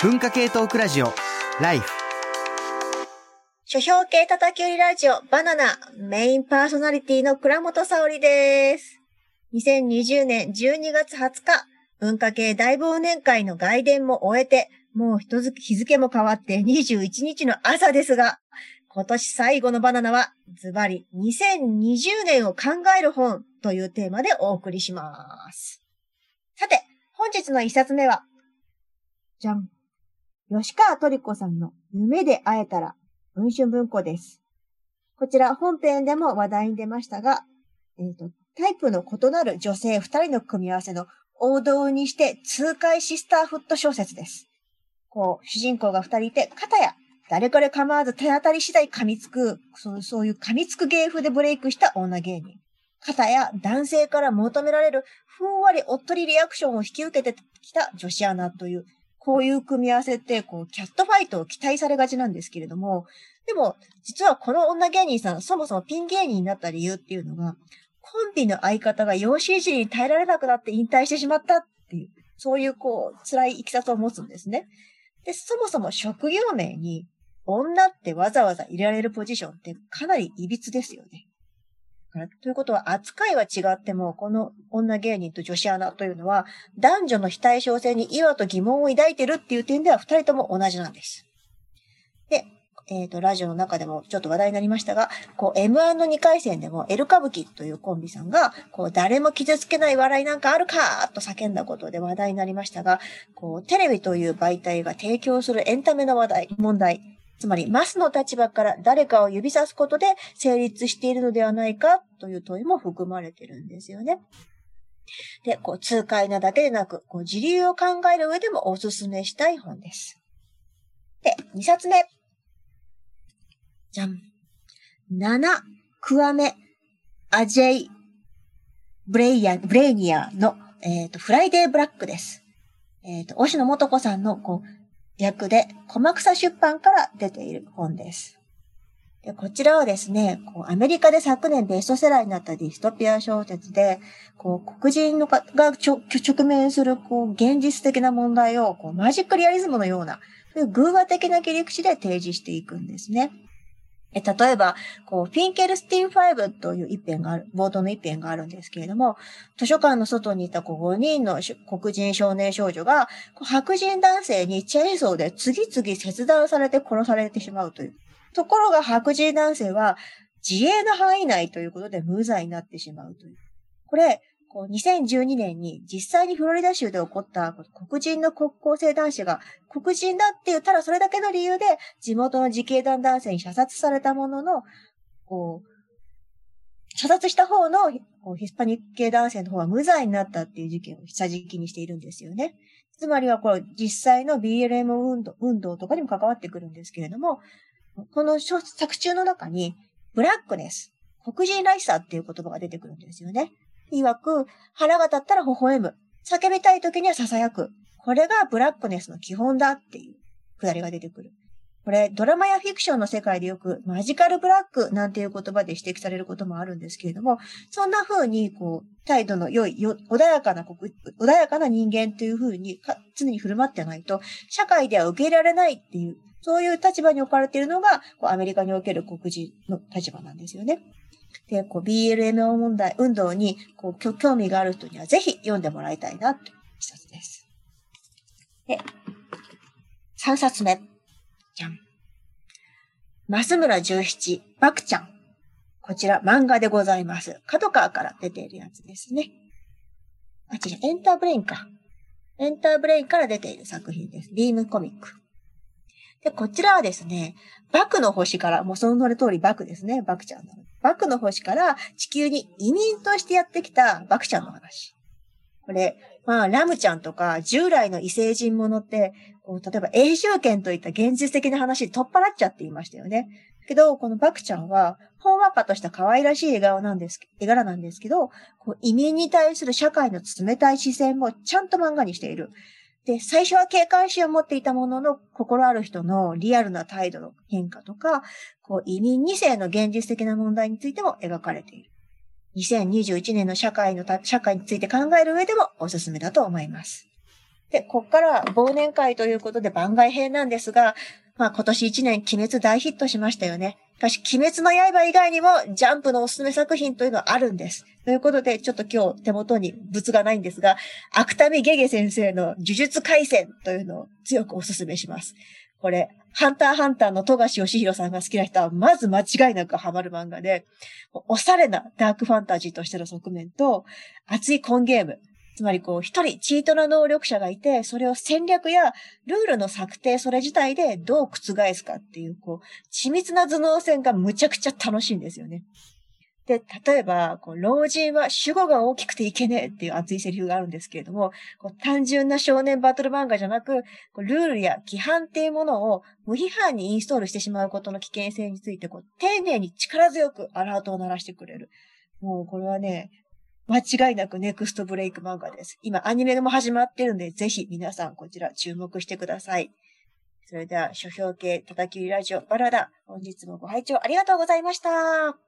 [0.00, 1.12] 文化系トークラジオ
[1.60, 1.90] ライフ
[3.64, 9.00] 書評系叩き売りラジオバナナメインパーソナリティの倉本沙織です。
[9.54, 11.66] 2020年12月20日、
[11.98, 18.38] 文化系大忘年会の外伝も終えて、もう日付も変わって21日の朝ですが、
[18.86, 25.82] 今年最後のバナナは、ズバリ2020年を考える本というテーマでお送りします。
[26.54, 26.84] さて、
[27.14, 28.22] 本日の一冊目は、
[29.40, 29.68] じゃん。
[30.50, 32.94] 吉川トリコさんの夢で会えたら、
[33.34, 34.40] 文春文庫です。
[35.18, 37.44] こちら本編でも話題に出ましたが、
[37.98, 41.06] え、ー、と、タイプの異なる女性二人の組み合わせの
[41.38, 44.48] 王道にして痛快シスターフット小説です。
[45.10, 46.94] こう、主人公が二人いて、片や
[47.28, 52.58] 誰から構わず手当たり次第噛みつく、そうそういう噛みつく芸風でブレイクした女芸人。
[53.00, 58.86] 片や男性から求められるふんわりおっとりリアクションを引き受けてきた女子アナという
[59.28, 63.04] こういう組み合わせって、こう、キャットファイトを期待されがちなんですけれども、
[63.46, 67.54] でも、実はこの女芸人さん、そもそもピン芸人になった理由っていうのが、
[68.00, 74.66] コンビの相方が養子いじりに耐えられなくなって引退してしまったっていう、そういうこう、辛い生き方を持つんですね。
[75.26, 77.06] で、そもそも職業名に、
[77.44, 81.27] 女ってわざわざいられるポジションってかなり歪ですよね。
[82.42, 86.46] ということは、扱いは違っても、この女芸人と女子アナというのは、
[86.78, 91.26] 男女の非対称性に岩と疑問を抱いてるっていう点では、二人とも同じなんです。
[92.30, 92.46] で、
[92.90, 103.00] えっ、ー、と、ラジオの中でもちょっと話題になりましたが、こう、M1 の2回戦でも、エル歌舞伎というコンビさんが、こう、誰も傷つけない笑いなんかあるかと叫んだことで話題になりましたが、
[103.34, 114.18] こう、テレビという媒体が提供するエンタメの話題、問題、つまり、マスの立場から誰かを指さすことで成立しているのではないかという問いも含まれてるんですよね。
[115.44, 120.20] で、こう、痛快なだけでなく、こう、時流を考える上でもおすすめしたい本です。
[121.22, 122.04] で、2冊目。
[123.92, 124.20] じゃん。
[125.12, 125.40] ナナ、
[126.00, 126.54] クワメ、
[127.30, 127.90] アジェイ、
[129.06, 132.42] ブレイヤ、ブレイニアの、えっ、ー、と、フライデーブラックです。
[133.04, 134.87] えっ、ー、と、押野元子さんの、こう、
[135.18, 138.38] 訳で、駒草出版から出ている本です。
[139.22, 143.98] でこちらはですね、こうアメリカで昨年ベストセラーになったディストピア小説で、
[144.36, 150.20] こう黒人のが直面するこう現実的な問題をこうマジックリアリズムのような、
[150.54, 153.32] そういう偶話的な切り口で提示していくんですね。
[154.14, 154.74] え例えば、
[155.04, 159.16] こう、フィンケルスティン5という一編がある、冒頭の一編があるんですけれども、
[159.58, 163.08] 図書館の外にいた5人の黒人少年少女が、
[163.42, 167.94] 白人男性にチェーンソーで次々切断されて殺されてしまうという。
[168.32, 169.96] ところが白人男性は
[170.48, 173.36] 自衛の範囲内ということで無罪になってしまうという。
[173.86, 177.54] これ、こう2012年に実際にフロリダ州で起こった
[177.88, 181.64] 黒人の国交生男子が黒人だって言ったらそれだけの理由で
[182.00, 184.62] 地元の自警団男性に射殺されたものの、
[185.26, 185.68] こう、
[186.96, 187.78] 射殺した方の
[188.36, 192.56] ヒスパニック系男性の方は無罪になったっていう事件を下敷きにしているんですよね。
[192.98, 197.40] つまりはこれ実際の BLM 運動運動とかにも関わってくるんですけれども、
[198.12, 199.76] この作中の中に
[200.14, 200.92] ブラックネス、
[201.24, 203.52] 黒人らしさっていう言葉が出てくるんですよね。
[203.92, 205.94] 曰く、腹が立ったら微笑む。
[206.24, 207.70] 叫びたい時には囁く。
[207.98, 210.14] これがブラックネスの基本だっていう
[210.58, 211.32] くだりが出てくる。
[211.84, 217.38] これ、ドラマやフィクションの世界でよくマジカルブラックなんていう言葉で指摘されることもあるんですけれども、
[217.70, 222.78] そんな風に、こう、態度の良い、穏やかな、穏やかな人間という風に
[223.16, 230.80] 常に振る舞ってないと、社会では受け入れられないっていう、そういう立場に置かれているのが、こうアメリカにおける黒人の立場なんですよね。
[231.48, 237.46] で、こう BLMO 問題、運動にこう興味がある人にはぜひ読んでもらいたいなという一冊です。
[238.66, 238.78] で、
[240.18, 240.80] 3冊目。
[241.54, 241.78] じゃん。
[243.28, 245.08] 増村十七、バクちゃん。
[245.80, 247.40] こちら漫画でございます。
[247.46, 249.30] 角川から出ているやつですね。
[250.48, 251.66] あ、違う、エンターブレインか。
[252.38, 254.30] エンターブレインから出ている作品です。
[254.34, 255.08] ビームコミック。
[256.22, 257.34] で、こちらはですね、
[257.72, 260.02] バクの星から、もうその通りバクですね。
[260.02, 260.52] バクちゃんの。
[260.82, 264.96] バクの星から地球に移民としてやってきたバクちゃんの話。
[265.62, 269.12] これ、まあ、ラムちゃんとか従来の異星人ものって、
[269.42, 273.28] こう例えば永住権といった現実的な話取っ払っちゃっていましたよね。
[273.66, 282.50] けど、このバクちゃんは、ほんわかとした可愛らしい笑顔なんです、絵柄なんですけど、こう移民に対する社会の冷たい視線もちゃんと漫画にしている。
[283.08, 288.22] で、最初は警戒心を持っていたものの、心ある人のリアルな態度の変化とか、
[288.60, 291.90] こう移民2世の現実的な問題についても描かれている。
[292.56, 297.08] 2021年の社会の社会について考える上でもおすすめだと思います。
[297.70, 300.94] で、こっから忘年会ということで番外編なんですが、
[301.38, 303.78] まあ今年1年鬼滅大ヒットしましたよね。
[303.98, 307.84] しかし、鬼滅の刃以外にもジャンプのおすすめ作品というのはあるんです。
[308.04, 310.76] ということで、ちょっと今日手元に物がないんですが、
[311.12, 315.34] 芥見ゲゲ先生の呪術回戦というのを強くおすすめします。
[315.80, 320.64] これ、ハンターハンターの富樫義弘さんが好きな人は、まず間違いなくハマる漫画で、
[321.26, 323.84] おしゃれなダークファンタジーとしての側面と、
[324.26, 325.18] 熱いコンゲーム、
[325.58, 328.92] つまりこう、一人チートな能力者がいて、それを戦略や
[329.26, 335.64] ルールの策定、それ自体でどう覆すかっていう、こう、緻密な頭脳戦がむちゃくちゃ楽しいんですよね。
[336.46, 343.82] で、例えば、こう老人は主語が大きくていけねえっていう熱いセリフがあるんですけれども、こう単純な少年バトル漫画じゃなく、
[344.12, 351.68] こうルールや規範っていうものを無批判にインストールしてしまうことの危険性について、こう丁寧に力強くアラートを鳴らしてくれる。
[352.20, 353.10] もうこれはね、
[353.68, 355.78] 間違いなくネクストブレイク漫画です。
[355.82, 359.70] 今アニメも始まってるんで、ぜひ皆さんこちら注目してください。
[360.46, 362.90] それでは、書評系叩き売りラジオバラダ。
[363.06, 365.47] 本日もご拝聴ありがとうございました。